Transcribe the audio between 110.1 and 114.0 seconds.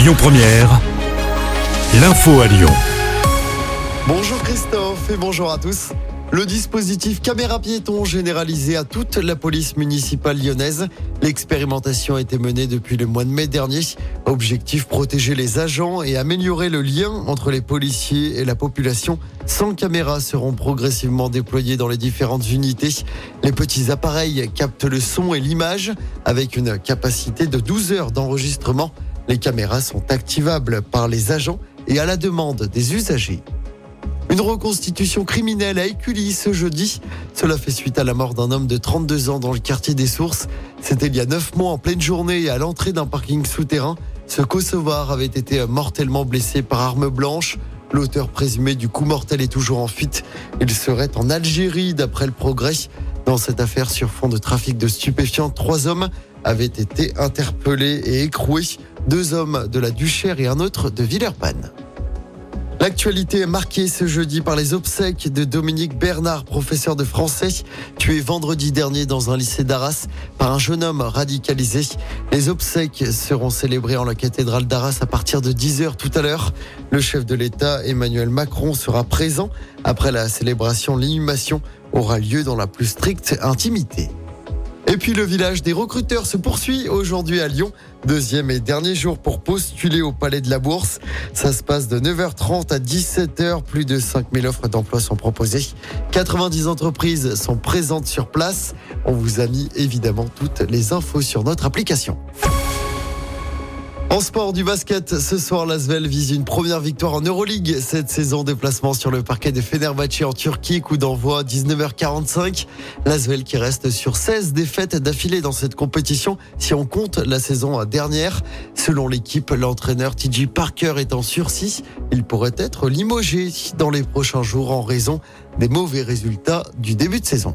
en Turquie, coup d'envoi 19h45. L'Asvel qui reste